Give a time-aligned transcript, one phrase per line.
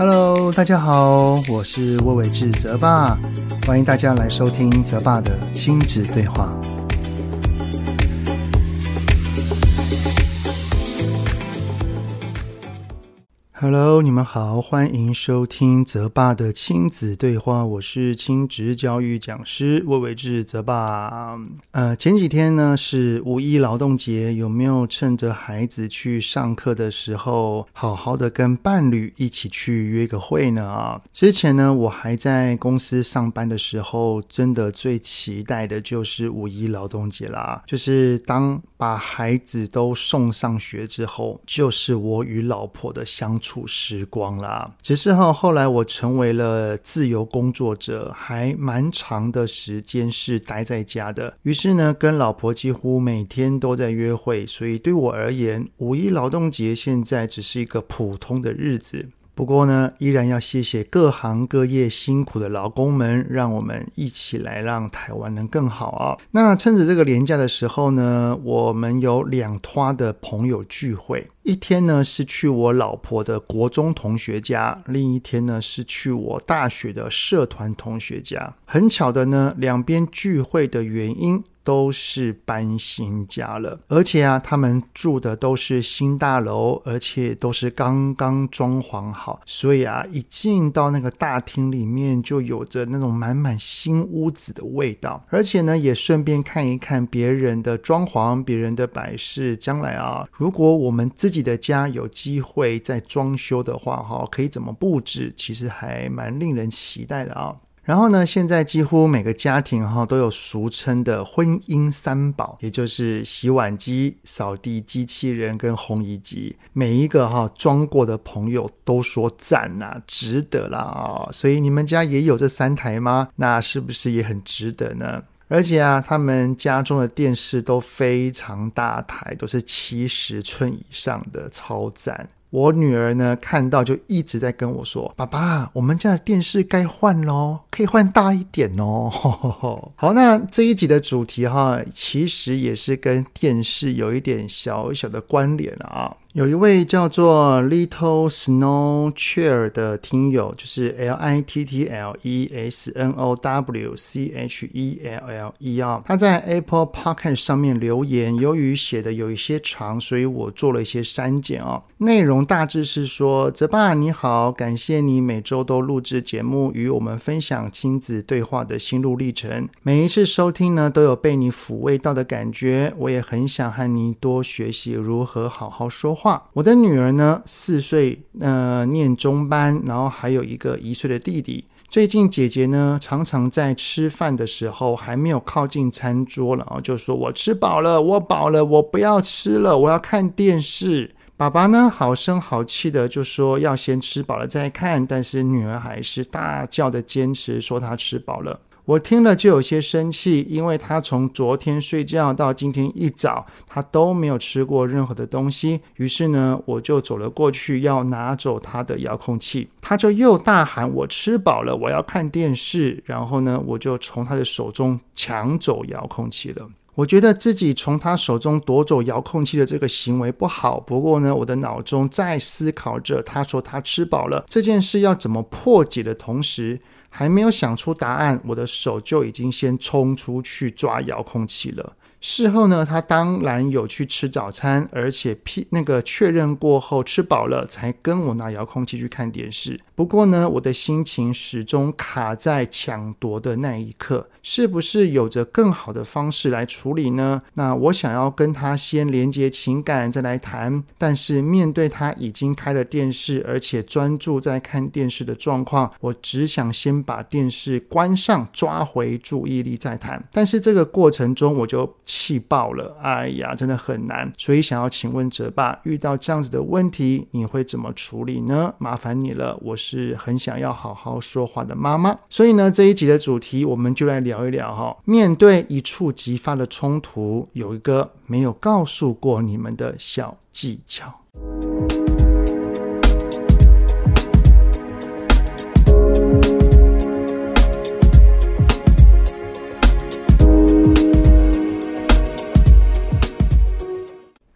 [0.00, 3.18] Hello，大家好，我是魏伟志泽爸，
[3.66, 6.58] 欢迎大家来收听泽爸的亲子对话。
[13.62, 17.62] Hello，你们好，欢迎收听泽爸的亲子对话。
[17.62, 21.38] 我是亲职教育讲师魏伟志泽爸。
[21.72, 30.64] 呃，前几天呢是五一劳动节，有没有趁着孩子去上课的时候，好好的跟伴侣一起去约个会呢？
[30.66, 43.49] 啊，之前呢我还在公司上班的时候，真的最期待的就是五一劳动节啦，就是当把孩子都送上学之后，就是我与老婆的相处。
[43.50, 51.34] 处时光啦，只是哈，后来我成为了自由工作者，还蛮长的时间是待在家的。
[51.42, 59.08] 于是呢，跟老婆几乎每天都在约会，所以对我而言，五一劳动节现在只是一个普通的日子。
[59.34, 66.18] 不过呢，依然要谢谢各行各业辛苦的劳工们，让我们一起来让台湾能更好啊！
[66.32, 78.54] 那趁着这个年假的时候呢，我们有两拖的朋友聚会，一天呢是去我老婆的国中同学家，另一天呢是去我大学的社团同学家。
[78.66, 95.24] 很巧的呢，两边聚会的原因，都是搬新家了，而且啊，他们住的都是新大楼，而且都是刚刚装潢好，所以啊，一进到那个大厅里面，就有着那种满满新屋子的味道。
[95.28, 99.56] 而且呢，也顺便看一看别人的装潢、别人的摆饰。
[99.56, 105.32] 将来啊，如果我们自己的家有机会再装修的话，哈，可以怎么布置？
[105.36, 107.54] 其实还蛮令人期待的啊。
[107.90, 116.56] 然后呢，现在几乎每个家庭哈都有俗称的婚姻三宝，也就是洗碗机、扫地机器人跟烘衣机。
[116.72, 121.26] 每一个哈装过的朋友都说赞呐，值得啦啊！
[121.32, 123.28] 所以你们家也有这三台吗？
[123.34, 125.20] 那是不是也很值得呢？
[125.48, 132.28] 而且啊，他们家中的电视都非常大台，都是七十寸以上的，超赞。
[132.50, 139.08] 我女儿呢，看到就一直在跟我说：“爸爸，我们家的电视该换喽，可以换大一点哦。
[139.94, 146.16] ”好，那这一集的主题哈，其实也是跟电视有一点小小的关联啊。
[146.32, 154.32] 有一位叫做 Little Snow Chair 的听友，就是 L I T T L E S N O W C
[154.36, 161.82] H E L L E 啊，他在 Apple Podcast 上面留言，由于写的有一些长，所以我做了一些删减啊。
[161.98, 169.68] 内容大致是说：泽爸你好，感谢你每周都录制节目，与我们分享亲子对话的心路历程。
[169.82, 176.19] 每一次收听呢，都有被你抚慰到的感觉，我也很想和你多学习如何好好说话。
[176.22, 181.64] 话，我的女儿呢，四岁，呃，念中班，然后还有一个一岁的弟弟。
[181.88, 198.60] 最近姐姐呢，常常在吃饭的时候还没有靠近餐桌，然后就说：“我吃饱了，我饱了，我不要吃了，我要看电视。”爸爸呢，好声好气的就说要先吃饱了再看，但是女儿还是大叫的坚持说她吃饱了。
[198.90, 205.80] 我听了就有些生气，因为他从昨天睡觉到今天一早，他都没有吃过任何的东西。
[205.94, 216.68] 于是呢，我就走了过去，要拿走他的遥控器，他就又大喊：“我吃饱了，我要看电视。”然后呢，我就从他的手中抢走遥控器了。
[216.96, 220.80] 我觉得自己从他手中夺走遥控器的这个行为不好。
[220.80, 226.78] 不过呢，我的脑中在思考着，他说他吃饱了这件事要怎么破解的同时，
[227.10, 231.96] 还没有想出答案，我的手就已经先冲出去抓遥控器了。
[232.20, 239.80] 事后呢，他当然有去吃早餐，而且批那个确认过后吃饱了，才跟我拿遥控器去看电视。
[239.94, 247.40] 不过呢，我的心情始终卡在抢夺的那一刻，是不是有着更好的方式来处理呢？
[247.54, 250.84] 那我想要跟他先连接情感，再来谈。
[250.98, 260.22] 但是面对他已经开了电视，而且专注在看电视的状况，我只想先把电视关上，抓回注意力再谈。
[260.32, 261.90] 但是这个过程中，我就。
[262.10, 262.96] 气爆了！
[263.00, 264.30] 哎呀，真的很难。
[264.36, 268.74] 所以想要请问哲爸，遇到这样子的问题，你会怎么处理呢？
[268.78, 272.18] 麻烦你了，我是很想要好好说话的妈妈。
[272.28, 274.96] 所以呢，这一集的主题，我们就来聊一聊哈。
[275.04, 281.14] 面对一触即发的冲突，有一个没有告诉过你们的小技巧。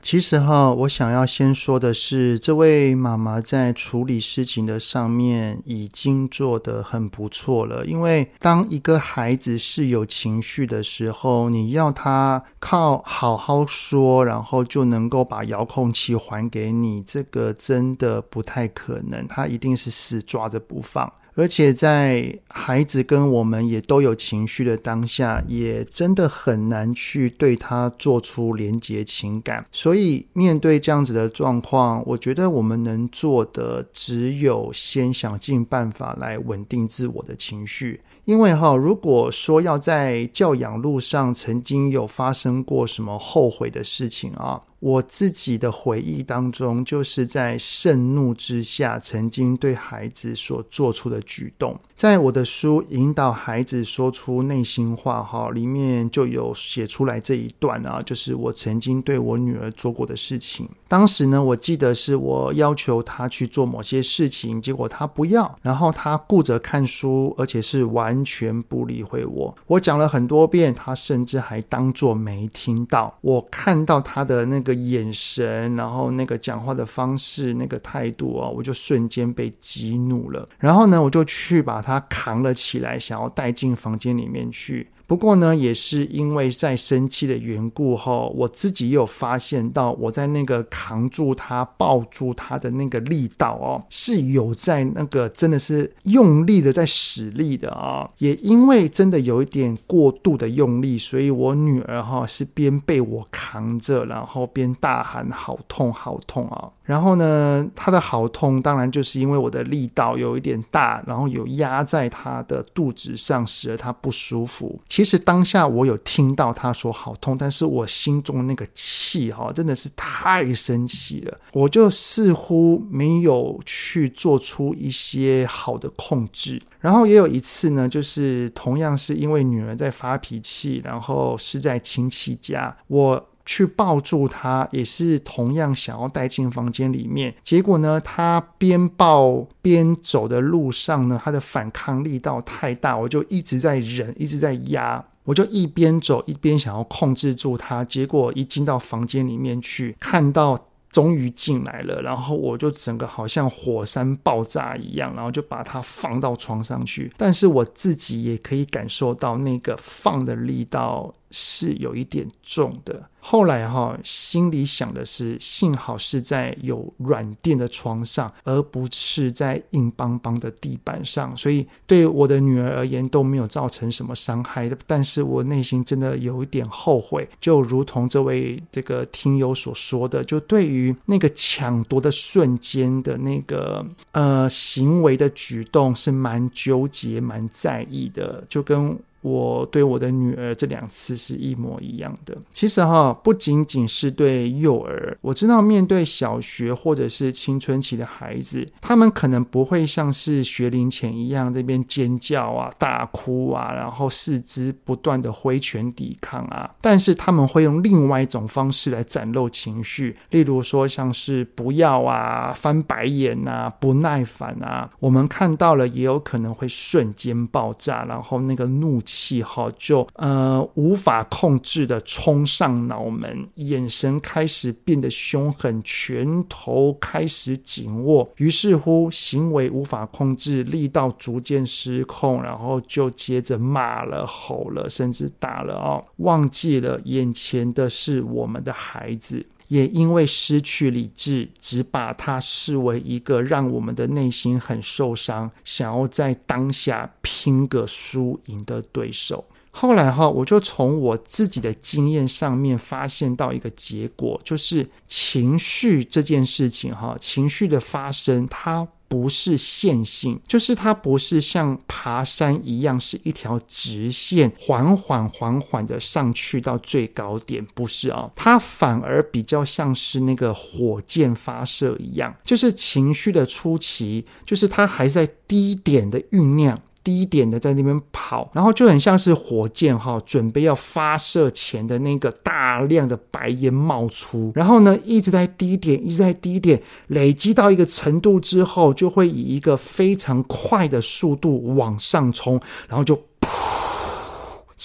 [0.04, 7.86] 其实哈，我想要先说的是，这位妈妈在处理事情的上面已经做得很不错了。
[7.86, 19.26] 因为当一个孩子是有情绪的时候，你要他靠好好说，然后就能够把遥控器还给你，这个真的不太可能。
[19.26, 21.10] 他一定是死抓着不放。
[21.36, 29.66] 而且在孩子跟我们也都有情绪的当下，也真的很难去对他做出连结情感。
[29.72, 38.00] 所以面对这样子的状况，我觉得我们能做的只有先想尽办法来稳定自我的情绪。
[38.24, 44.62] 因为哈，如果说要在教养路上曾经有发生过什么后悔的事情啊。
[44.84, 51.74] 我自己的回忆当中，就是在盛怒之下，曾经对孩子所做出的举动。
[51.96, 60.68] 在我的书《引导孩子说出内心话》哈，里面就有写出来这一段啊，就是我曾经对我女儿做过的事情。
[60.86, 69.56] 当时呢，我记得是我要求她去做某些事情，结果她不要，然后她顾着看书，而且是完全不理会我。
[69.66, 73.16] 我讲了很多遍，她甚至还当作没听到。
[73.22, 74.73] 我看到她的那个。
[74.74, 80.48] 眼神，然后那个讲话的方式，那个态度啊，我就瞬间被激怒了。
[80.58, 84.86] 然后呢，我就去把他扛了起来，想要带进房间里面去。
[85.06, 98.08] 不过呢，也是因为在生气的缘故后，我自己有发现到，我在那个扛住他、抱住他的那个力道哦，是有在那个真的是用力的在使力的啊。
[98.18, 114.78] 也因为真的有一点过度的用力，所以我女儿哈是边被我扛着，然后边大喊“好痛，好痛啊！”然后呢，他的好痛当然就是因为我的力道有一点大，然后有压在他的肚子上，使得他不舒服。
[114.86, 121.38] 其实当下我有听到他说好痛，但是我心中那个气哈，真的是太生气了。
[121.52, 126.60] 我就似乎没有去做出一些好的控制。
[126.80, 133.26] 然后也有一次呢，就是同样是因为女儿在发脾气，然后是在亲戚家，我。
[133.46, 137.34] 去抱住他，也是同样想要带进房间里面。
[137.44, 145.04] 结果呢，他边抱边走的路上呢，他的反抗力道太大，我就一直在忍，一直在压。
[145.24, 147.82] 我就一边走一边想要控制住他。
[147.84, 150.58] 结果一进到房间里面去，看到
[150.90, 157.10] 终于进来了，然后我就整个好像火山爆炸一样，然后就把他放到床上去。
[157.16, 161.14] 但是我自己也可以感受到那个放的力道。
[161.36, 163.10] 是有一点重的。
[163.18, 174.70] 后来哈，心里想的是，幸好是在有软垫的床上，而不是在硬邦邦的地板上，所以对我的女儿而言都没有造成什么伤害。
[174.86, 188.96] 但是我内心真的有一点后悔，就如同这位这个听友所说的，就对于那个抢夺的瞬间的那个呃行为的举动是蛮纠结、蛮在意的，就跟。
[189.24, 192.36] 我对我的女儿这两次是一模一样的。
[192.52, 219.13] 其实哈，不仅仅是对幼儿，我知道面对小学或者是青春期的孩子，他们可能不会像是学龄前一样这边尖叫啊、大哭啊，然后四肢不断的挥拳抵抗啊，但是他们会用另外一种方式来展露情绪，例如说像是不要啊、翻白眼啊、不耐烦啊，我们看到了也有可能会瞬间爆炸，然后那个怒气。
[219.14, 239.46] 气哈就呃无法控制的冲上脑门，眼神开始变得凶狠，拳头开始紧握，于是乎行为无法控制，力道逐渐失控，然后就接着骂了、吼了，甚至打了哦，忘记了眼前的是我们的孩子。
[239.74, 249.44] 也因为失去理智，只把他视为一个让我们的内心很受伤，想要在当下拼个输赢的对手。
[249.72, 258.86] 后来哈，我就从我自己的经验上面发现到一个结果，就是情绪这件事情哈，情绪的发生，它。
[259.14, 276.76] 不是线性，就是它不是像爬山一样是一条直线，缓缓缓缓的上去到最高点，不是哦，它反而比较像是那个火箭发射一样，就是情绪的初期，就是它还在低点的酝酿。
[277.04, 293.20] 低点的在那边跑，然后就很像是火箭哈，准备要发射前的那个大量的白烟冒出，然后呢一直在低点，一直在低点，累积到一个程度之后，就会以一个非常快的速度往上冲，然后就。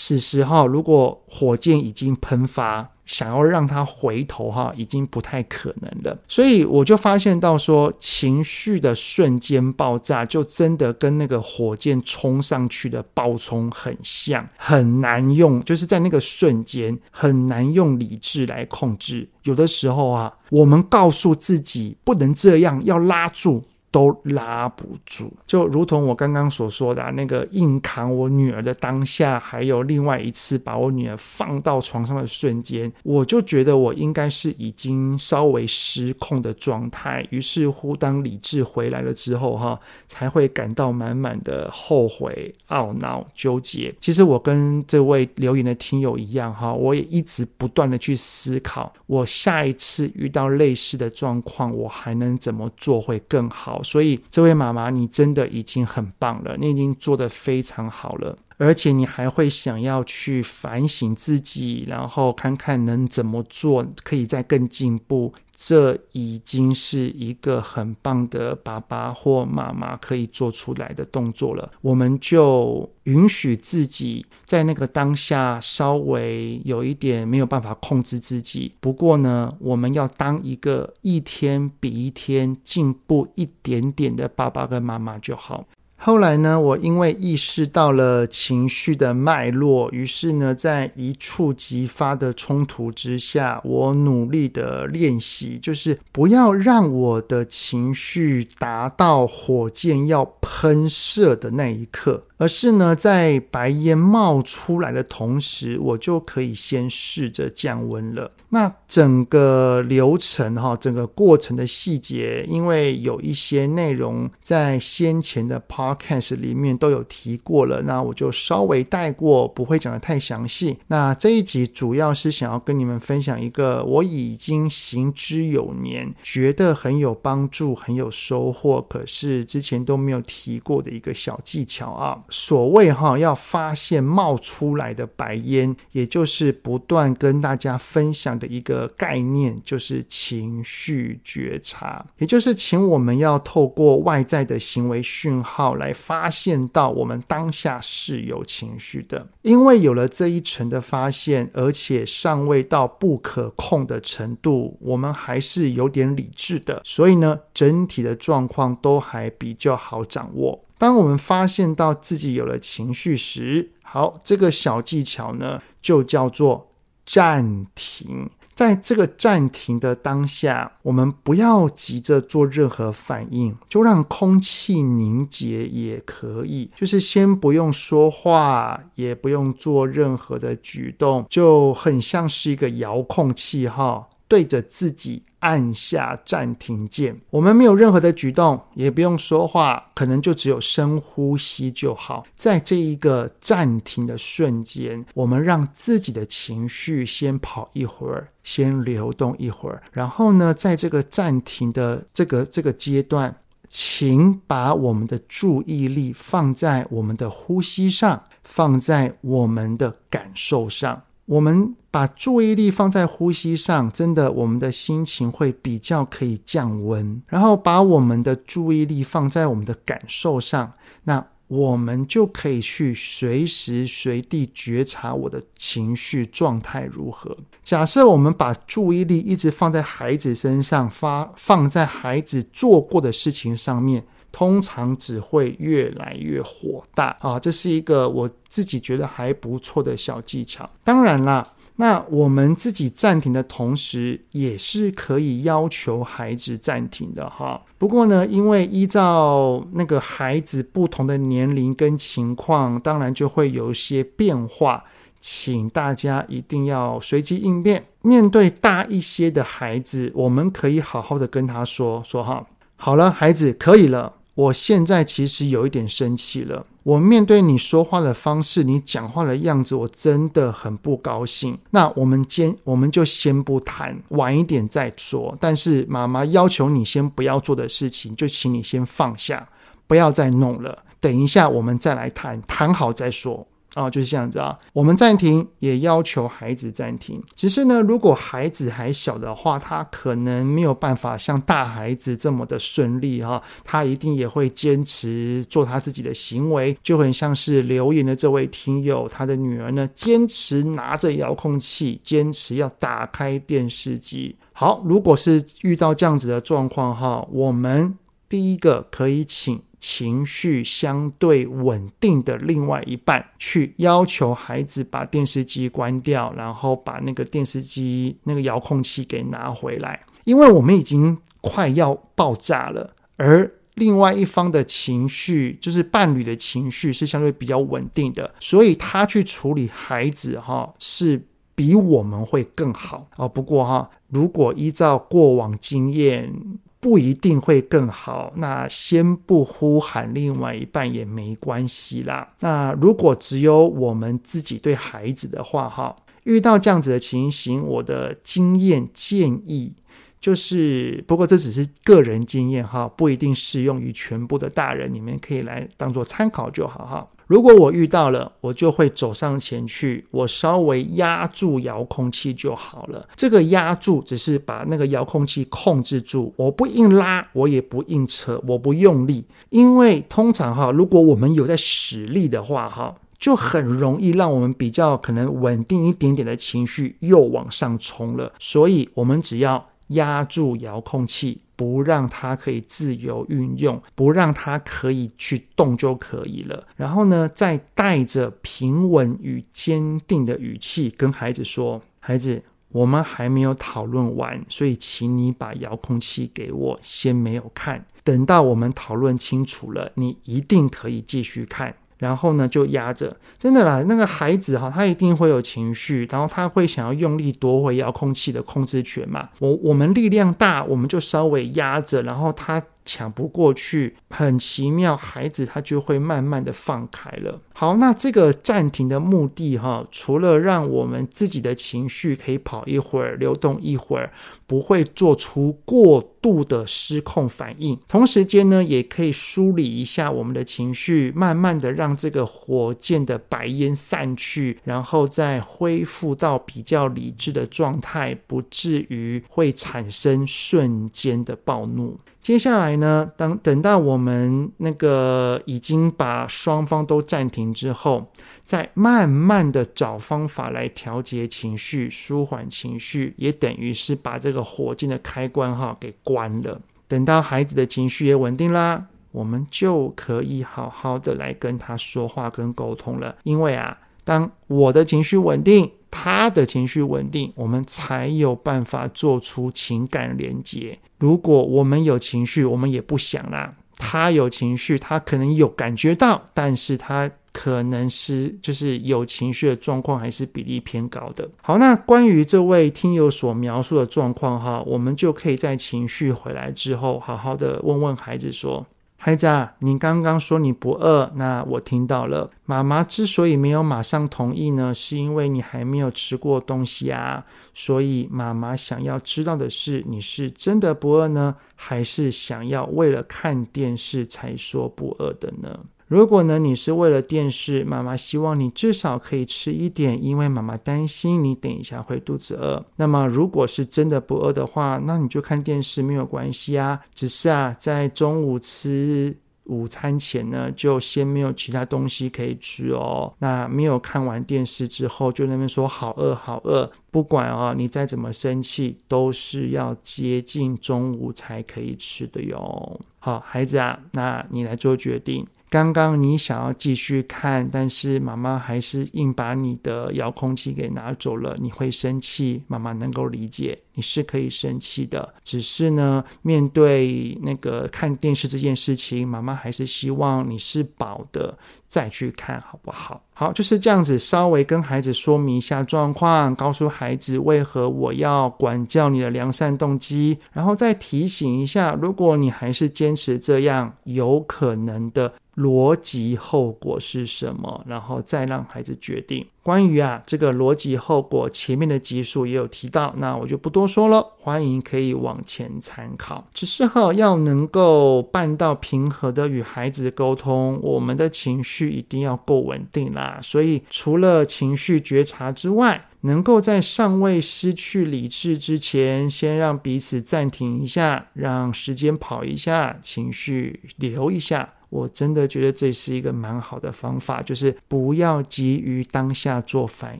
[0.02, 2.88] 此时哈，如果火箭已经喷发。
[3.06, 6.16] 想要让它回头哈，已经不太可能了。
[6.28, 19.28] 所以我就发现到说，情绪的瞬间爆炸，就真的跟那个火箭冲上去的爆冲很像，很难用，就是在那个瞬间很难用理智来控制。
[19.42, 23.64] 有的时候啊，我们告诉自己不能这样，要拉住。
[23.92, 37.26] 都拉不住，就如同我刚刚所说的啊，那个硬扛我女儿的当下，还有另外一次把我女儿放到床上的瞬间，我就觉得我应该是已经稍微失控的状态。
[37.32, 43.94] 于是乎，当理智回来了之后，哈，才会感到满满的后悔、懊恼、纠结。
[44.00, 53.79] 其实我跟这位留言的听友一样，哈，我也一直不断的去思考，我下一次遇到类似的状况，我还能怎么做会更好。
[53.84, 65.34] 所以，这位妈妈，你真的已经很棒了，你已经做得非常好了，而且你还会想要去反省自己，然后看看能怎么做，可以再更进步。
[65.62, 71.70] 这已经是一个很棒的爸爸或妈妈可以做出来的动作了。
[71.82, 78.72] 我们就允许自己在那个当下稍微有一点没有办法控制自己。
[78.80, 85.66] 不过呢，我们要当一个一天比一天进步一点点的爸爸跟妈妈就好。
[86.02, 102.24] 后来呢，我因为意识到了情绪的脉络，于是呢，在一触即发的冲突之下，我努力的练习，就是不要让我的情绪达到火箭要喷射的那一刻。
[102.40, 108.32] 而是呢，在白烟冒出来的同时，我就可以先试着降温了。
[108.52, 120.78] 那整个流程哈，整个过程的细节，因为有一些内容在先前的 podcast 里面都有提过了，那我就稍微带过，不会讲得太详细。
[120.88, 132.18] 那这一集主要是想要跟你们分享一个我已经行之有年，觉得很有帮助、很有收获，可是之前都没有提过的一个小技巧啊。
[132.30, 149.28] 所谓哈，要发现冒出来的白烟，也就是不断跟大家分享的一个概念，就是情绪觉察，也就是请我们要透过外在的行为讯号来发现到我们当下是有情绪的。
[149.42, 160.64] 因为有了这一层的发现，而且尚未到不可控的程度，我们还是有点理智的，所以呢，整体的状况都还比较好掌握。
[160.80, 166.72] 当我们发现到自己有了情绪时，好，这个小技巧呢，就叫做
[167.06, 168.30] 暂停。
[168.56, 176.70] 在这个暂停的当下，我们不要急着做任何反应，就让空气凝结也可以。
[176.76, 185.24] 就是先不用说话，也不用做任何的举动，就很像是一个遥控器哈，对着自己。
[185.40, 192.26] 按下暂停键，我们没有任何的举动，也不用说话，可能就只有深呼吸就好。
[192.36, 203.36] 在这一个暂停的瞬间，我们让自己的情绪先跑一会儿，先流动一会儿，然后呢，在这个暂停的这个这个阶段，
[203.70, 211.04] 请把我们的注意力放在我们的呼吸上，放在我们的感受上。
[211.30, 217.22] 我们把注意力放在呼吸上，真的，我们的心情会比较可以降温。
[217.28, 227.38] 然后把我们的注意力放在我们的感受上，那我们就可以去随时随地觉察我的情绪状态如何。
[227.64, 234.04] 假设我们把注意力一直放在孩子身上，发放在孩子做过的事情上面。
[234.32, 237.40] 通常只会越来越火大啊！
[237.40, 240.70] 这是一个我自己觉得还不错的小技巧。
[240.84, 241.46] 当然啦，
[241.76, 247.62] 那我们自己暂停的同时，也是可以要求孩子暂停的哈。
[247.78, 254.84] 不过呢，因为依照那个孩子不同的年龄跟情况，当然就会有一些变化，
[255.22, 257.86] 请大家一定要随机应变。
[258.02, 262.46] 面对大一些的孩子，我们可以好好的跟他说说哈，
[262.76, 264.14] 好了，孩子，可以了。
[264.40, 266.66] 我现在其实有一点生气了。
[266.84, 271.58] 我面对你说话的方式，你讲话的样子，我真的很不高兴。
[271.72, 275.38] 那我们先，我们就先不谈，晚一点再说。
[275.42, 279.50] 但是妈妈要求你先不要做的事情，就请你先放下，
[279.88, 280.86] 不要再弄了。
[281.02, 283.46] 等一下我们再来谈，谈好再说。
[283.74, 284.58] 啊，就是这样子啊。
[284.74, 287.22] 我们暂停，也要求孩子暂停。
[287.36, 293.42] 其实呢，如果孩子还小的话，他可能没有办法像大孩子这么的顺利哈。
[293.64, 304.36] 他一定也会坚持做他自己的行为，就很像是留言的这位听友，他的女儿呢，坚持拿着遥控器，坚持要打开电视机。
[304.52, 307.98] 好，如果是遇到这样子的状况哈，我们
[308.28, 309.62] 第一个可以请。
[309.80, 322.94] 情绪相对稳定的另外一半，去要求孩子把电视机关掉，然后把那个电视机那个遥控器给拿回来，因为我们已经快要爆炸了。
[323.16, 333.28] 而另外一方的情绪，就是伴侣的情绪，是相对比较稳定的，所以他去处理孩子哈，是比我们会更好哦。
[333.28, 336.34] 不过哈，如果依照过往经验，
[336.80, 342.34] 不一定会更好，那先不呼喊另外一半也没关系啦。
[342.40, 349.74] 那如果只有我们自己对孩子的话，哈，遇到这样子的情形，我的经验建议
[350.20, 357.08] 就是，不过这只是个人经验哈，不一定适用于全部的大人，你们可以来当做参考就好哈。
[357.28, 363.08] 如果我遇到了，我就会走上前去，我稍微压住遥控器就好了。
[363.16, 378.34] 这个压住只是把那个遥控器控制住，我不硬拉，我也不硬扯，我不用力，因为通常哈，如果我们有在使力的话哈，就很容易让我们比较可能稳定一点点的情绪又往上冲了。
[378.40, 381.42] 所以，我们只要压住遥控器。
[381.60, 386.66] 不让他可以自由运用，不让他可以去动就可以了。
[386.78, 397.86] 然后呢，再带着平稳与坚定的语气跟孩子说：“孩子，我们还没有讨论完，所以请你把遥控器给我，先没有看。
[398.06, 409.30] 等到我们讨论清楚了，你一定可以继续看。”然后呢，就压着，真的啦，那个孩子哈，他一定会有情绪，然后他会想要用力夺回遥控器的控制权嘛。
[409.40, 412.64] 我我们力量大，我们就稍微压着，然后他。
[412.86, 417.40] 抢不过去，很奇妙，孩子他就会慢慢的放开了。
[417.54, 424.12] 好，那这个暂停的目的哈，除了让我们自己的情绪可以跑一会儿，流动一会儿，
[424.48, 442.00] 不会做出过度的失控反应，同时间呢，也可以梳理一下我们的情绪，慢慢的让这个火箭的白烟散去，然后再恢复到比较理智的状态，不至于会产生瞬间的暴怒。
[442.22, 448.06] 接下来呢，当等到我们那个已经把双方都暂停之后，
[448.44, 456.60] 再慢慢的找方法来调节情绪、舒缓情绪，也等于是把这个火箭的开关哈给关了。
[456.88, 463.16] 等到孩子的情绪也稳定啦，我们就可以好好的来跟他说话跟沟通了。
[463.24, 470.80] 因为啊，当我的情绪稳定，他的情绪稳定，我们才有办法做出情感连接。
[470.98, 473.54] 如果我们有情绪，我们也不想啦。
[473.78, 481.30] 他有情绪，他可能有感觉到，但是他可能是就是有情绪的状况还是比例偏高的。
[481.42, 488.66] 好，那关于这位听友所描述的状况哈，我们就可以在情绪回来之后，好好的问问孩子说。
[489.02, 492.30] 孩子啊，你刚刚说你不饿，那我听到了。
[492.44, 497.26] 妈妈之所以没有马上同意呢，是因为你还没有吃过东西啊。
[497.54, 505.58] 所以妈妈想要知道的是，你是真的不饿呢，还是想要为了看电视才说不饿的呢？
[505.90, 512.64] 如果呢，你是为了电视，妈妈希望你至少可以吃一点，因为妈妈担心你等一下会肚子饿。
[512.76, 516.80] 那么，如果是真的不饿的话，那你就看电视没有关系啊。
[516.94, 523.12] 只是啊，在中午吃午餐前呢，就先没有其他东西可以吃哦。
[523.18, 532.80] 那没有看完电视之后，就那边说好饿好饿，不管啊，你再怎么生气，都是要接近中午才可以吃的哟。
[533.00, 535.26] 好，孩子啊，那你来做决定。
[535.50, 543.58] 刚刚你想要继续看，但是妈妈还是硬把你的遥控器给拿走了，你会生气，妈妈能够理解。
[543.74, 551.38] 你是可以生气的，只是呢，面对那个看电视这件事情，妈妈还是希望你是饱的
[551.70, 553.02] 再去看，好不好？
[553.14, 565.14] 好，就是这样子，稍微跟孩子说明一下状况，告诉孩子为何我要管教你的良善动机，然后再提醒一下，如果你还是坚持这样，有可能的。
[565.40, 569.26] 逻辑后果是什么，然后再让孩子决定。
[569.42, 576.28] 关于啊这个逻辑后果，前面的集数也有提到，那我就不多说了，欢迎可以往前参考。
[576.34, 583.20] 只是哈，要能够办到平和的与孩子沟通，我们的情绪一定要够稳定啦。
[583.24, 594.54] 所以除了情绪觉察之外，能够在尚未失去理智之前，先让彼此暂停一下，让时间跑一下，情绪留一下。
[594.70, 600.00] 我真的觉得这是一个蛮好的方法，就是不要急于当下做反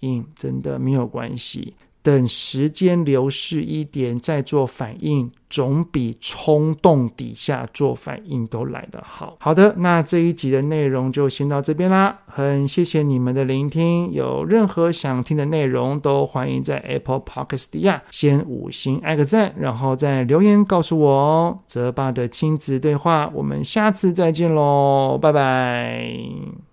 [0.00, 1.74] 应，真的没有关系。
[2.02, 9.36] 等时间流逝一点再做反应，总比冲动底下做反应都来得好。
[9.38, 14.10] 好的，那这一集的内容就先到这边啦，很谢谢你们的聆听。
[14.12, 21.56] 有任何想听的内容，都欢迎在 Apple Podcast 底下先五星按个赞，然后再留言告诉我哦。
[21.68, 26.71] 泽爸的亲子对话，我们下次再见喽，拜拜。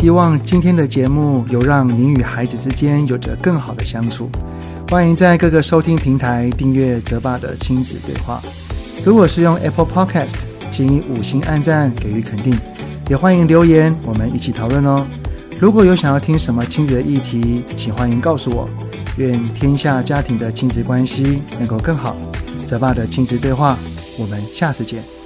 [0.00, 4.30] 希望今天的节目有让您与孩子之间有着更好的相处。
[4.88, 8.40] 欢迎在各个收听平台订阅泽爸的亲子对话。
[9.04, 10.36] 如果是用 Apple Podcast，
[10.70, 12.58] 请以五星按赞给予肯定，
[13.10, 15.06] 也欢迎留言，我们一起讨论哦。
[15.60, 18.66] 如果有想要听什么亲子的议题，请欢迎告诉我。
[19.18, 22.16] 愿天下家庭的亲子关系能够更好。
[22.66, 23.76] 泽爸的亲子对话，
[24.18, 25.19] 我们下次见。